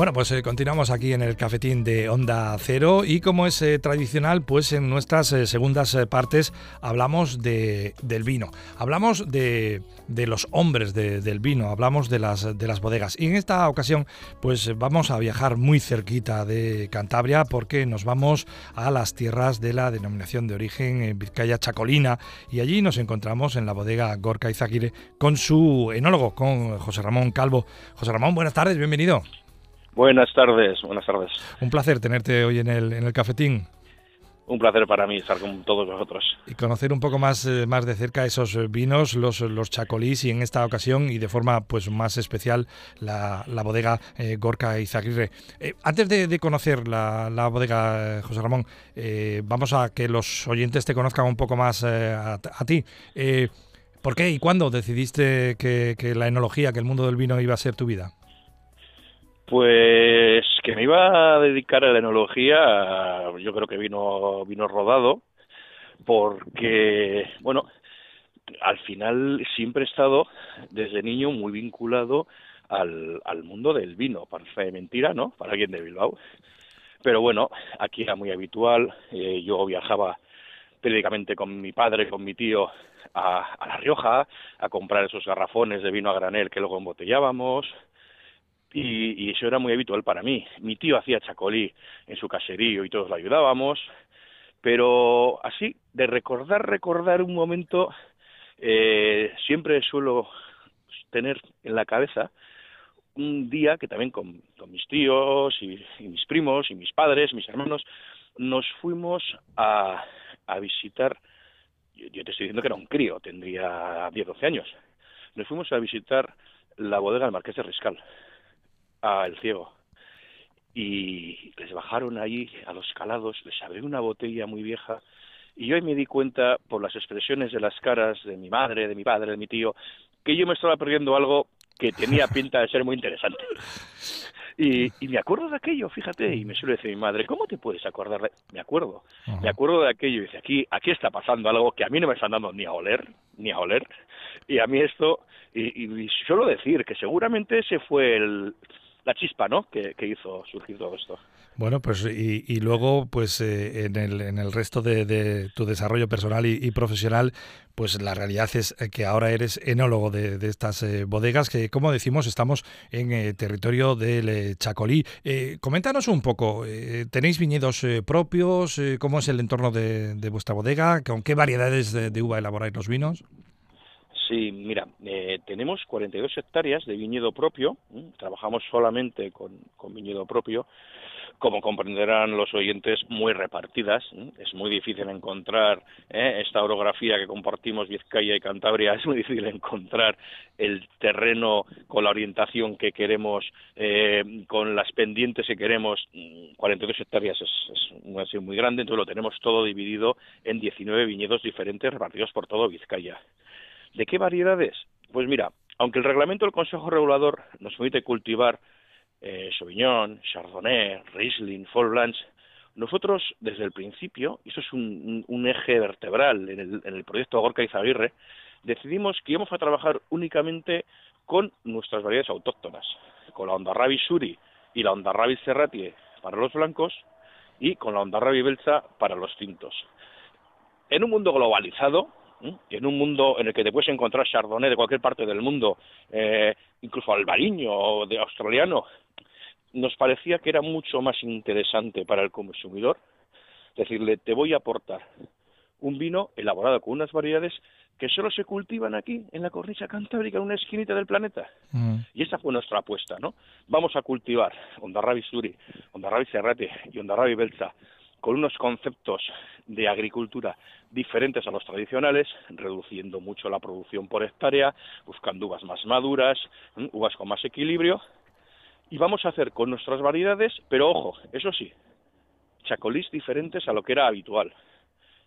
[0.02, 3.78] Bueno, pues eh, continuamos aquí en el cafetín de Onda Cero y como es eh,
[3.78, 10.48] tradicional, pues en nuestras eh, segundas partes hablamos de, del vino, hablamos de, de los
[10.50, 14.08] hombres del vino, hablamos de las, de las bodegas y en esta ocasión
[14.40, 19.72] pues vamos a viajar muy cerquita de Cantabria porque nos vamos a las tierras de
[19.72, 22.18] la denominación de origen en Vizcaya Chacolina
[22.50, 27.30] y allí nos encontramos en la bodega Gorka Izaguirre con su enólogo, con José Ramón
[27.30, 27.66] Calvo.
[27.94, 29.22] José Ramón, buenas tardes, bienvenido.
[29.94, 31.30] Buenas tardes, buenas tardes.
[31.60, 33.66] Un placer tenerte hoy en el, en el cafetín.
[34.46, 36.24] un placer para mí estar con todos vosotros.
[36.46, 40.24] Y conocer un poco más, eh, más de cerca esos eh, vinos, los, los chacolís
[40.24, 42.68] y en esta ocasión y de forma pues más especial
[43.00, 45.30] la, bodega eh, Gorka Izaguirre.
[45.60, 48.64] Eh, antes de, conocer la, bodega, José Ramón,
[49.44, 52.82] vamos a que los oyentes te conozcan un poco más a, ti.
[54.00, 57.52] ¿Por qué y cuándo decidiste que, que la enología, que el mundo del vino iba
[57.52, 58.14] a ser tu vida?
[59.46, 65.22] Pues que me iba a dedicar a la enología, yo creo que vino, vino rodado,
[66.04, 67.64] porque, bueno,
[68.60, 70.26] al final siempre he estado
[70.70, 72.26] desde niño muy vinculado
[72.68, 75.30] al, al mundo del vino, parece mentira, ¿no?
[75.36, 76.16] Para alguien de Bilbao.
[77.02, 80.18] Pero bueno, aquí era muy habitual, eh, yo viajaba
[80.80, 82.70] periódicamente con mi padre, con mi tío,
[83.14, 84.26] a, a La Rioja,
[84.58, 87.66] a comprar esos garrafones de vino a granel que luego embotellábamos,
[88.72, 90.46] y, eso era muy habitual para mí.
[90.60, 91.72] Mi tío hacía chacolí
[92.06, 93.78] en su caserío y todos lo ayudábamos,
[94.60, 97.90] pero así, de recordar, recordar un momento,
[98.58, 100.28] eh, siempre suelo
[101.10, 102.30] tener en la cabeza
[103.14, 107.84] un día que también con, mis tíos y, mis primos y mis padres, mis hermanos,
[108.38, 109.22] nos fuimos
[109.56, 110.02] a,
[110.46, 111.18] a visitar,
[111.94, 114.68] yo, yo, te estoy diciendo que era un crío, tendría 10, 12 años,
[115.34, 116.34] nos fuimos a visitar
[116.78, 118.02] la bodega del Marqués de Riscal
[119.02, 119.72] a El Ciego.
[120.74, 125.02] Y les bajaron ahí a los calados, les abrió una botella muy vieja
[125.56, 128.88] y yo ahí me di cuenta por las expresiones de las caras de mi madre,
[128.88, 129.74] de mi padre, de mi tío,
[130.24, 131.46] que yo me estaba perdiendo algo
[131.78, 133.44] que tenía pinta de ser muy interesante.
[134.56, 137.56] Y, y, me acuerdo de aquello, fíjate, y me suele decir mi madre, ¿cómo te
[137.56, 138.30] puedes acordar de...?
[138.52, 139.02] Me acuerdo,
[139.40, 142.06] me acuerdo de aquello, y dice, aquí, aquí está pasando algo que a mí no
[142.06, 143.82] me están dando ni a oler, ni a oler,
[144.46, 145.20] y a mí esto,
[145.54, 148.54] y, y, y suelo decir que seguramente ese fue el,
[149.04, 149.68] la chispa ¿no?
[149.70, 151.18] que, hizo surgir todo esto.
[151.56, 156.46] Bueno, pues y, luego, pues eh, en, el, en el resto de, tu desarrollo personal
[156.46, 157.32] y, profesional,
[157.74, 162.26] pues la realidad es que ahora eres enólogo de, estas eh, bodegas que, como decimos,
[162.26, 165.04] estamos en eh, territorio del Chacolí.
[165.60, 166.64] coméntanos un poco,
[167.10, 168.80] ¿tenéis viñedos propios?
[168.98, 171.02] ¿Cómo es el entorno de, vuestra bodega?
[171.02, 173.24] ¿Con qué variedades de uva elaboráis los vinos?
[174.32, 177.76] Sí, mira, eh, tenemos 42 hectáreas de viñedo propio,
[178.16, 180.66] trabajamos solamente con, viñedo propio,
[181.38, 184.02] como comprenderán los oyentes, muy repartidas.
[184.38, 186.40] Es muy difícil encontrar ¿eh?
[186.46, 190.16] esta orografía que compartimos Vizcaya y Cantabria, es muy difícil encontrar
[190.56, 193.44] el terreno con la orientación que queremos,
[193.76, 196.08] eh, con las pendientes que queremos.
[196.56, 201.42] 42 hectáreas es, es una muy grande, entonces lo tenemos todo dividido en 19 viñedos
[201.42, 203.20] diferentes repartidos por todo Vizcaya.
[203.94, 204.74] ¿De qué variedades?
[205.12, 208.58] Pues mira, aunque el reglamento del Consejo Regulador nos permite cultivar
[209.20, 212.24] eh, Sauvignon, Chardonnay, Riesling, Fall Blanche,
[212.74, 217.40] nosotros desde el principio, y eso es un, eje vertebral en el, en el proyecto
[217.40, 218.12] Gorka Izaguirre,
[218.62, 220.84] decidimos que íbamos a trabajar únicamente
[221.26, 222.86] con nuestras variedades autóctonas,
[223.34, 224.38] con la Ondarrabi Suri
[224.74, 226.94] y la Ondarrabi Serratie para los blancos
[227.60, 229.74] y con la Ondarrabi Belza para los tintos.
[230.88, 232.08] En un mundo globalizado,
[232.70, 235.40] y en un mundo en el que te puedes encontrar chardonnay de cualquier parte del
[235.40, 235.78] mundo,
[236.10, 238.84] eh, incluso albariño o de australiano,
[239.72, 242.98] nos parecía que era mucho más interesante para el consumidor
[243.76, 245.00] decirle, te voy a aportar
[245.80, 247.52] un vino elaborado con unas variedades
[247.98, 251.48] que solo se cultivan aquí, en la cornisa cantábrica, en una esquinita del planeta.
[251.70, 251.98] Mm.
[252.14, 253.34] Y esa fue nuestra apuesta, ¿no?
[253.68, 255.54] Vamos a cultivar Ondarrabi Suri,
[255.92, 257.72] Ondarrabi Serrate y Ondarrabi Belza
[258.22, 259.20] con unos conceptos
[259.66, 260.56] de agricultura
[260.92, 264.72] diferentes a los tradicionales, reduciendo mucho la producción por hectárea,
[265.04, 266.38] buscando uvas más maduras,
[266.92, 268.00] uvas con más equilibrio,
[268.90, 271.72] y vamos a hacer con nuestras variedades, pero ojo, eso sí,
[272.62, 274.54] chacolís diferentes a lo que era habitual.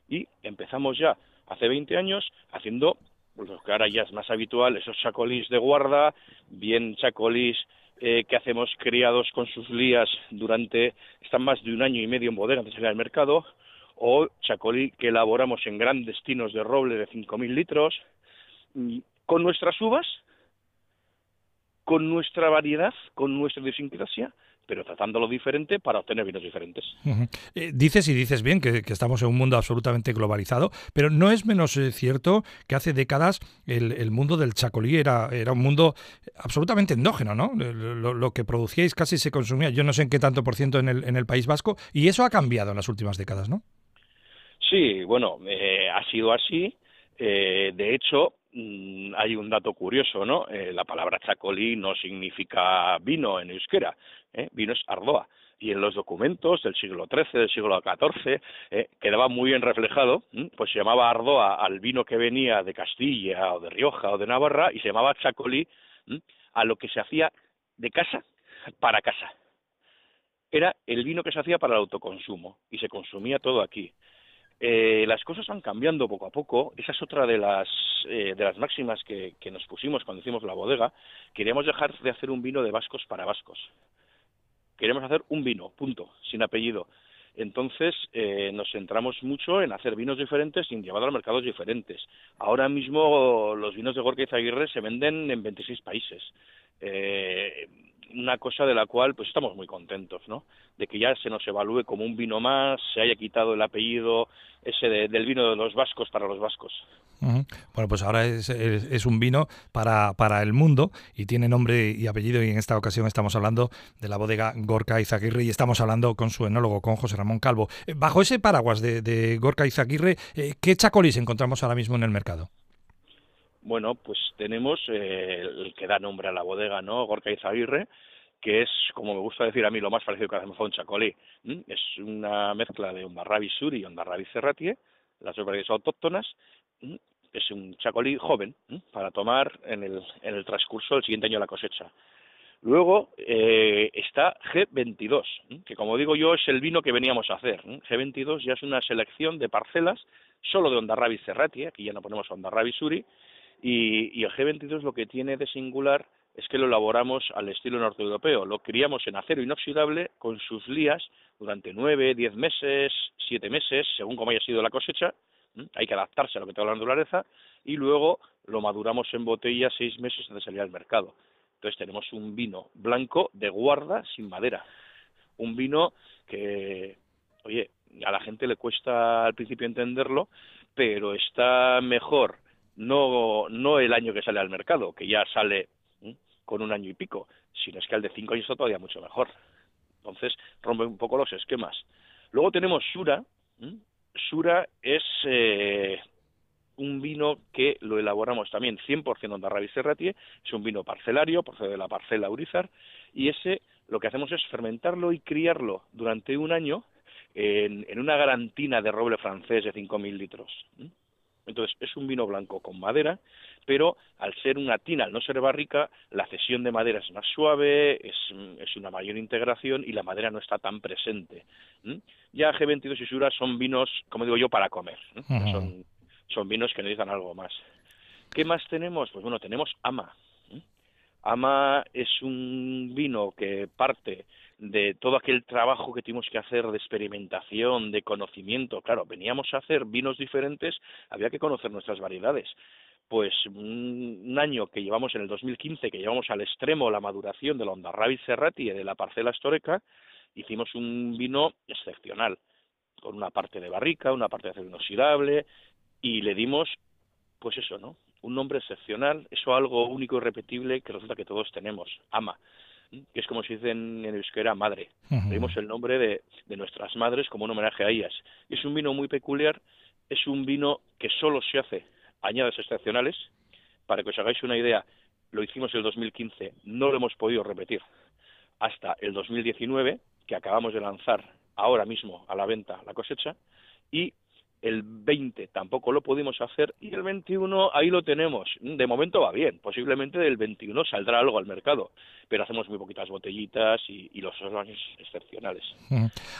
[0.07, 2.97] Y empezamos ya hace 20 años haciendo
[3.35, 6.15] lo que ahora ya es más habitual, esos chacolís de guarda,
[6.47, 7.57] bien chacolís
[7.99, 12.29] eh, que hacemos criados con sus lías durante, están más de un año y medio
[12.29, 13.45] en bodega antes de salir al mercado,
[13.95, 17.95] o chacolí que elaboramos en grandes tinos de roble de 5.000 litros,
[19.25, 20.05] con nuestras uvas,
[21.85, 24.33] con nuestra variedad, con nuestra idiosincrasia,
[24.65, 26.83] pero tratándolo diferente para obtener vinos diferentes.
[27.53, 31.45] Eh, dices y dices bien que, estamos en un mundo absolutamente globalizado, pero no es
[31.45, 35.93] menos eh, cierto que hace décadas el, mundo del chacolí era, era un mundo
[36.35, 37.51] absolutamente endógeno, ¿no?
[37.55, 40.89] Lo, que producíais casi se consumía, yo no sé en qué tanto por ciento en
[40.89, 43.61] el, en el País Vasco, y eso ha cambiado en las últimas décadas, ¿no?
[44.69, 46.75] Sí, bueno, eh, ha sido así.
[47.19, 48.33] de hecho,
[49.17, 50.47] hay un dato curioso, ¿no?
[50.47, 53.95] Eh, la palabra chacolí no significa vino en euskera,
[54.33, 54.47] ¿eh?
[54.53, 55.27] vino es ardoa.
[55.59, 58.41] Y en los documentos del siglo XIII, del siglo XIV,
[58.71, 60.23] eh, quedaba muy bien reflejado,
[60.55, 64.27] pues se llamaba ardoa al vino que venía de Castilla o de Rioja o de
[64.27, 65.67] Navarra y se llamaba chacolí
[66.53, 67.31] a lo que se hacía
[67.77, 68.23] de casa
[68.79, 69.31] para casa.
[70.51, 73.93] Era el vino que se hacía para el autoconsumo y se consumía todo aquí.
[74.59, 76.73] Eh, las cosas van cambiando poco a poco.
[76.77, 77.67] Esa es otra de las,
[78.07, 80.93] eh, de las máximas que, nos pusimos cuando hicimos la bodega.
[81.33, 83.59] Queríamos dejar de hacer un vino de vascos para vascos.
[84.77, 86.87] Queremos hacer un vino, punto, sin apellido.
[87.37, 92.01] Entonces eh, nos centramos mucho en hacer vinos diferentes y en llevarlo a mercados diferentes.
[92.39, 96.23] Ahora mismo los vinos de Gorka y Zaguirre se venden en 26 países.
[96.79, 97.67] Eh,
[98.15, 100.43] una cosa de la cual pues estamos muy contentos, ¿no?
[100.77, 104.27] De que ya se nos evalúe como un vino más, se haya quitado el apellido
[104.65, 106.73] ese del vino de los vascos para los vascos.
[107.21, 112.07] Bueno, pues ahora es, es, un vino para, para el mundo y tiene nombre y
[112.07, 113.69] apellido y en esta ocasión estamos hablando
[114.01, 117.69] de la bodega Gorka Izaguirre y estamos hablando con su enólogo, con José Ramón Calvo.
[117.87, 122.03] Eh, bajo ese paraguas de, de Gorka Izaguirre, eh, ¿qué chacolís encontramos ahora mismo en
[122.03, 122.49] el mercado?
[123.65, 127.03] Bueno, pues tenemos eh, el que da nombre a la bodega, ¿no?
[127.07, 127.87] Gorka Izaguirre,
[128.39, 130.71] que es, como me gusta decir a mí, lo más parecido que hacemos a un
[130.71, 131.15] chacolí.
[131.65, 134.77] Es una mezcla de un barrabi suri y un barrabi cerratie,
[135.19, 136.27] las dos variedades autóctonas.
[137.33, 138.53] Es un chacolí joven
[138.91, 141.91] para tomar en el, en el transcurso del siguiente año la cosecha.
[142.61, 147.63] Luego eh, está G22, que como digo yo es el vino que veníamos a hacer.
[147.63, 150.05] G22 ya es una selección de parcelas
[150.51, 153.03] solo de Ondarrabi Cerrati, aquí ya no ponemos Ondarrabi Suri,
[153.67, 158.45] y, el G22 lo que tiene de singular es que lo elaboramos al estilo norte-europeo.
[158.45, 161.03] Lo criamos en acero inoxidable con sus lías
[161.39, 162.93] durante nueve, diez meses,
[163.27, 165.15] siete meses, según como haya sido la cosecha.
[165.73, 167.25] Hay que adaptarse a lo que tenga la naturaleza.
[167.63, 171.15] Y luego lo maduramos en botella seis meses antes de salir al mercado.
[171.55, 174.63] Entonces tenemos un vino blanco de guarda sin madera.
[175.37, 175.93] Un vino
[176.27, 176.99] que,
[177.43, 177.71] oye,
[178.05, 180.27] a la gente le cuesta al principio entenderlo,
[180.75, 182.44] pero está mejor
[182.75, 185.69] no, no el año que sale al mercado, que ya sale
[186.45, 189.01] con un año y pico, sino es que al de cinco años está todavía mucho
[189.01, 189.27] mejor.
[189.97, 191.75] Entonces rompe un poco los esquemas.
[192.31, 193.23] Luego tenemos Sura.
[194.29, 195.99] Sura es eh,
[196.77, 201.77] un vino que lo elaboramos también 100% Ondarrabi Serratie, es un vino parcelario, procede de
[201.77, 202.69] la parcela Urizar,
[203.13, 206.83] y ese lo que hacemos es fermentarlo y criarlo durante un año
[207.33, 210.65] en, en una garantina de roble francés de 5.000 litros.
[211.45, 213.19] Entonces, es un vino blanco con madera,
[213.65, 217.25] pero al ser una tina, al no ser barrica, la cesión de madera es más
[217.33, 218.15] suave, es,
[218.59, 221.45] es una mayor integración y la madera no está tan presente.
[222.33, 224.97] Ya G22 y Sura son vinos, como digo yo, para comer.
[225.27, 225.85] son,
[226.27, 227.53] son vinos que necesitan algo más.
[228.33, 229.09] ¿Qué más tenemos?
[229.11, 230.13] Pues bueno, tenemos Ama.
[231.23, 234.25] Ama es un vino que parte
[234.57, 238.81] de todo aquel trabajo que tuvimos que hacer de experimentación, de conocimiento.
[238.81, 240.75] Claro, veníamos a hacer vinos diferentes,
[241.09, 242.47] había que conocer nuestras variedades.
[243.07, 247.65] Pues un, año que llevamos en el 2015, que llevamos al extremo la maduración de
[247.65, 249.81] la Ondarrabi Serrati y de la parcela Storeca,
[250.33, 252.37] hicimos un vino excepcional,
[253.01, 255.45] con una parte de barrica, una parte de acero inoxidable,
[256.01, 256.69] y le dimos,
[257.39, 257.97] pues eso, ¿no?
[258.21, 262.39] Un nombre excepcional, eso algo único y repetible que resulta que todos tenemos, ama
[262.89, 264.89] que es como se dice en, euskera madre.
[265.09, 268.13] Uh el nombre de, de, nuestras madres como un homenaje a ellas.
[268.49, 269.61] Es un vino muy peculiar,
[270.09, 271.85] es un vino que solo se hace
[272.21, 273.15] añadas excepcionales.
[273.85, 274.83] Para que os hagáis una idea,
[275.31, 277.81] lo hicimos en el 2015, no lo hemos podido repetir
[278.59, 281.23] hasta el 2019, que acabamos de lanzar
[281.55, 283.35] ahora mismo a la venta la cosecha,
[283.91, 284.13] y
[284.65, 288.49] el 20 tampoco lo pudimos hacer y el 21 ahí lo tenemos.
[288.61, 291.91] De momento va bien, posiblemente del 21 saldrá algo al mercado,
[292.27, 295.63] pero hacemos muy poquitas botellitas y, los son años excepcionales.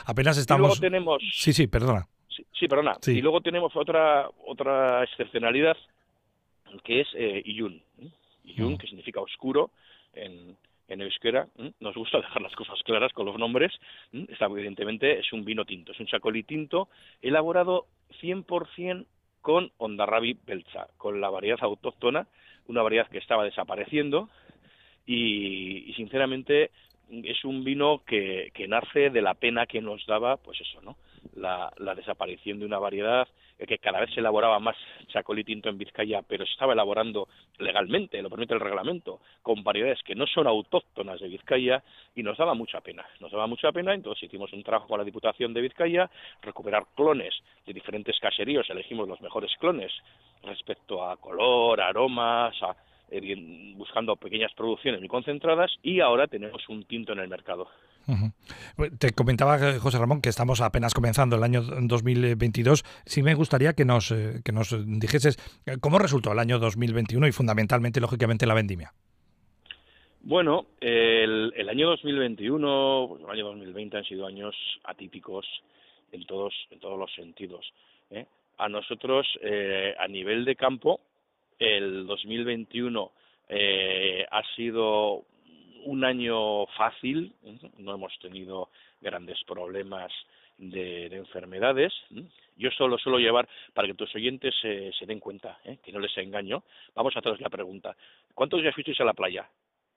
[0.06, 0.66] Apenas estamos...
[0.66, 1.22] luego tenemos...
[1.32, 2.08] Sí, sí, perdona.
[2.28, 2.96] Sí, perdona.
[3.06, 5.76] Y luego tenemos otra, otra excepcionalidad
[6.82, 7.80] que es eh, Iyun.
[8.44, 9.70] Iyun, que significa oscuro
[10.14, 10.56] en,
[10.88, 11.48] en euskera,
[11.80, 13.72] nos gusta dejar las cosas claras con los nombres,
[14.12, 16.88] está evidentemente es un vino tinto, es un chacolí tinto
[17.22, 17.86] elaborado
[18.20, 19.06] 100%
[19.40, 22.26] con Ondarrabi Belza, con la variedad autóctona,
[22.66, 24.28] una variedad que estaba desapareciendo
[25.06, 26.72] y, sinceramente
[27.10, 30.96] es un vino que, que, nace de la pena que nos daba, pues eso, ¿no?
[31.34, 33.28] La, la desaparición de una variedad
[33.64, 34.76] que cada vez se elaboraba más
[35.08, 40.02] chacolí tinto en Vizcaya, pero se estaba elaborando legalmente, lo permite el reglamento, con variedades
[40.02, 41.82] que no son autóctonas de Vizcaya
[42.14, 43.06] y nos daba mucha pena.
[43.20, 46.10] Nos daba mucha pena, entonces hicimos un trabajo con la Diputación de Vizcaya,
[46.42, 47.34] recuperar clones
[47.64, 49.92] de diferentes caseríos, elegimos los mejores clones
[50.42, 52.66] respecto a color, aromas, eh,
[53.76, 57.68] buscando pequeñas producciones muy concentradas y ahora tenemos un tinto en el mercado.
[58.98, 62.84] Te comentaba eh, José Ramón que estamos apenas comenzando el año 2022.
[63.04, 65.36] Sí me gustaría que nos, eh, que nos dijeses
[65.80, 68.92] cómo resultó el año 2021 y fundamentalmente, lógicamente, la vendimia.
[70.20, 75.46] Bueno, el, el año 2021, pues el año 2020 han sido años atípicos
[76.12, 77.72] en todos, en todos los sentidos.
[78.10, 78.26] ¿eh?
[78.58, 79.26] A nosotros,
[79.98, 81.00] a nivel de campo,
[81.58, 83.12] el 2021
[83.48, 85.24] eh, ha sido
[85.84, 87.32] un año fácil,
[87.78, 90.12] no hemos tenido grandes problemas
[90.58, 91.92] de, enfermedades.
[92.56, 95.78] Yo solo suelo llevar, para que tus oyentes se, den cuenta, ¿eh?
[95.82, 96.64] que no les engaño,
[96.94, 97.96] vamos a hacerles la pregunta.
[98.34, 99.48] ¿Cuántos días fuisteis a la playa?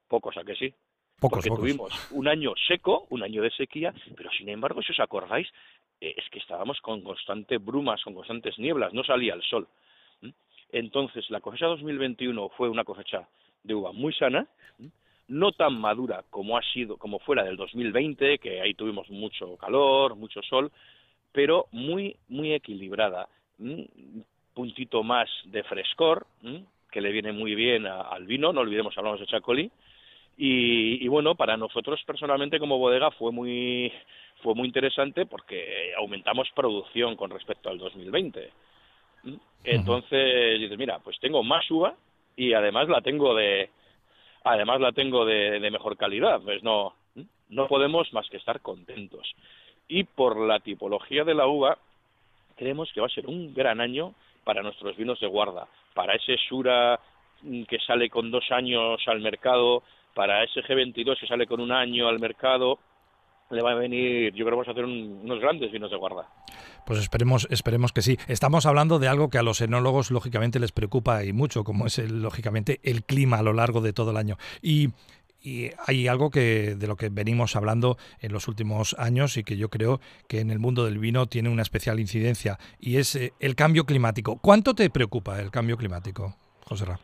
[0.07, 0.73] Pocos, ¿a que sí?
[1.19, 4.99] Pocos, Porque tuvimos un año seco, un año de sequía, pero sin embargo, si os
[4.99, 5.47] acordáis,
[5.99, 9.67] eh, es que estábamos con constantes brumas, con constantes nieblas, no salía el sol.
[10.71, 13.27] Entonces, la cosecha 2021 fue una cosecha
[13.63, 14.47] de uva muy sana,
[15.27, 20.15] no tan madura como ha sido, como fuera del 2020, que ahí tuvimos mucho calor,
[20.15, 20.71] mucho sol,
[21.31, 23.27] pero muy, muy equilibrada.
[23.59, 26.25] Un puntito más de frescor,
[26.91, 29.71] que le viene muy bien al vino, no olvidemos, hablamos de Chacolí,
[30.41, 33.91] y, y, bueno, para nosotros personalmente como bodega fue muy,
[34.41, 38.49] fue muy interesante porque aumentamos producción con respecto al 2020.
[39.63, 41.95] Entonces dices, mira, pues tengo más uva
[42.35, 43.69] y además la tengo de
[44.43, 46.93] además la tengo de, mejor calidad, pues no
[47.49, 49.33] no podemos más que estar contentos.
[49.87, 51.77] Y por la tipología de la uva
[52.55, 56.37] creemos que va a ser un gran año para nuestros vinos de guarda, para ese
[56.47, 56.99] Sura
[57.41, 61.71] mm, que sale con dos años al mercado, para ese G22 que sale con un
[61.71, 62.79] año al mercado,
[63.49, 66.27] le va a venir, yo creo que vamos a hacer unos grandes vinos de guarda.
[66.85, 68.17] Pues esperemos, esperemos que sí.
[68.27, 71.99] Estamos hablando de algo que a los enólogos lógicamente les preocupa y mucho, como es
[71.99, 74.37] el, lógicamente el clima a lo largo de todo el año.
[74.61, 74.89] Y,
[75.87, 79.69] hay algo que de lo que venimos hablando en los últimos años y que yo
[79.69, 83.55] creo que en el mundo del vino tiene una especial incidencia y es eh, el
[83.55, 84.37] cambio climático.
[84.41, 86.35] ¿Cuánto te preocupa el cambio climático,
[86.65, 86.99] José Ra?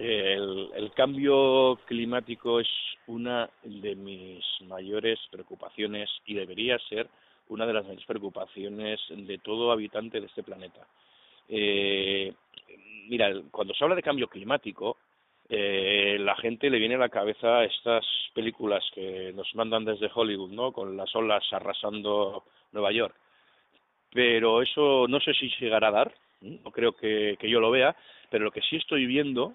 [0.00, 2.68] El, cambio climático es
[3.06, 7.08] una de mis mayores preocupaciones y debería ser
[7.48, 10.86] una de las mayores preocupaciones de todo habitante de este planeta.
[11.48, 12.32] Eh,
[13.08, 14.96] mira, cuando se habla de cambio climático,
[15.48, 20.50] eh, la gente le viene a la cabeza estas películas que nos mandan desde Hollywood,
[20.50, 20.72] ¿no?
[20.72, 23.14] Con las olas arrasando Nueva York.
[24.12, 27.94] Pero eso no sé si llegará a dar, no creo que yo lo vea,
[28.30, 29.54] pero lo que sí estoy viendo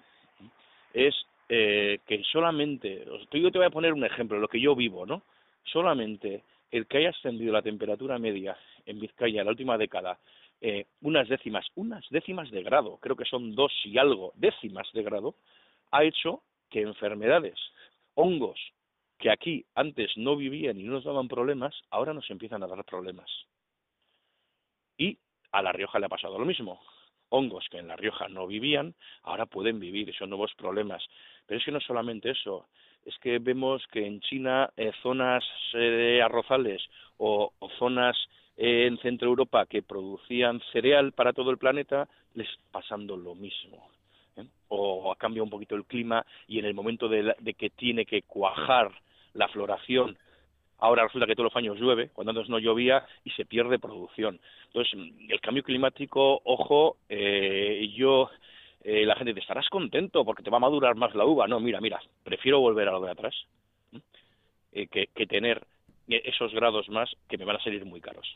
[0.96, 1.14] es
[1.50, 5.22] eh, que solamente, yo te voy a poner un ejemplo, lo que yo vivo, ¿no?
[5.64, 8.56] Solamente el que haya ascendido la temperatura media
[8.86, 10.18] en Vizcaya en la última década
[10.62, 15.02] eh, unas décimas, unas décimas de grado, creo que son dos y algo décimas de
[15.02, 15.34] grado,
[15.90, 17.58] ha hecho que enfermedades,
[18.14, 18.58] hongos,
[19.18, 22.82] que aquí antes no vivían y no nos daban problemas, ahora nos empiezan a dar
[22.84, 23.30] problemas.
[24.96, 25.18] Y
[25.52, 26.80] a La Rioja le ha pasado lo mismo
[27.30, 31.04] hongos que en La Rioja no vivían, ahora pueden vivir, son nuevos problemas.
[31.46, 32.66] Pero es que no solamente eso,
[33.04, 36.82] es que vemos que en China eh, zonas eh, arrozales
[37.18, 38.16] o, zonas
[38.56, 43.90] eh, en Centro Europa que producían cereal para todo el planeta, les pasando lo mismo.
[44.68, 48.90] O cambia un poquito el clima y en el momento de que tiene que cuajar
[49.32, 50.18] la floración
[50.78, 54.38] Ahora resulta que todos los años llueve, cuando antes no llovía y se pierde producción.
[54.66, 54.92] Entonces,
[55.28, 58.30] el cambio climático, ojo, eh, yo,
[58.84, 61.46] eh, la gente dice, estarás contento porque te va a madurar más la uva.
[61.48, 63.34] No, mira, mira, prefiero volver a lo de atrás
[64.72, 65.64] eh, que, que, tener
[66.08, 68.26] esos grados más que me van a salir muy caros.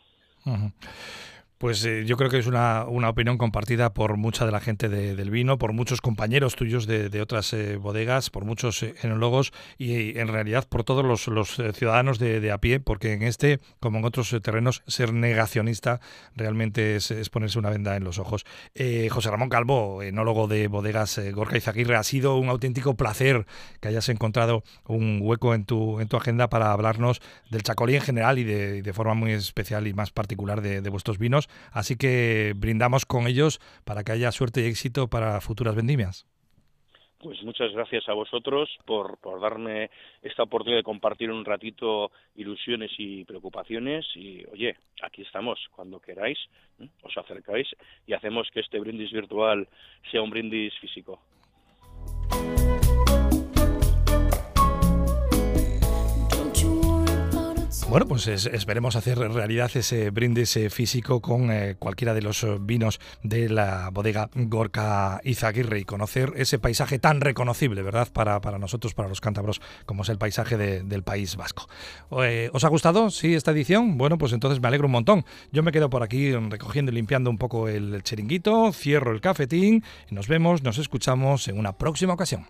[1.61, 4.89] Pues eh, yo creo que es una, una, opinión compartida por mucha de la gente
[4.89, 10.19] del vino, por muchos compañeros tuyos de, otras eh, bodegas, por muchos eh, enólogos y
[10.19, 14.07] en realidad por todos los, los ciudadanos de, a pie, porque en este, como en
[14.07, 16.01] otros terrenos, ser negacionista
[16.35, 18.47] realmente es, ponerse una venda en los ojos.
[19.11, 23.45] José Ramón Calvo, enólogo de bodegas Gorka y Zaguirre, ha sido un auténtico placer
[23.81, 27.21] que hayas encontrado un hueco en tu, en tu agenda para hablarnos
[27.51, 31.19] del Chacolí en general y de, de forma muy especial y más particular de vuestros
[31.19, 31.50] vinos.
[31.73, 36.27] Así que brindamos con ellos para que haya suerte y éxito para futuras vendimias.
[37.23, 39.91] Pues muchas gracias a vosotros por, por darme
[40.23, 44.07] esta oportunidad de compartir un ratito ilusiones y preocupaciones.
[44.15, 46.39] Y oye, aquí estamos, cuando queráis,
[47.03, 47.69] os acercáis
[48.07, 49.69] y hacemos que este brindis virtual
[50.11, 51.21] sea un brindis físico.
[57.91, 62.57] Bueno, pues esperemos hacer realidad ese brindis eh, físico con eh, cualquiera de los eh,
[62.61, 68.07] vinos de la bodega Gorka Izaguirre y conocer ese paisaje tan reconocible, ¿verdad?
[68.13, 71.67] Para, para nosotros, para los cántabros, como es el paisaje del País Vasco.
[72.11, 73.99] ¿Os ha gustado, sí, esta edición?
[73.99, 75.25] Bueno, pues entonces me alegro un montón.
[75.51, 79.83] Yo me quedo por aquí recogiendo y limpiando un poco el chiringuito, cierro el cafetín
[80.11, 82.47] nos vemos, nos escuchamos en una próxima ocasión.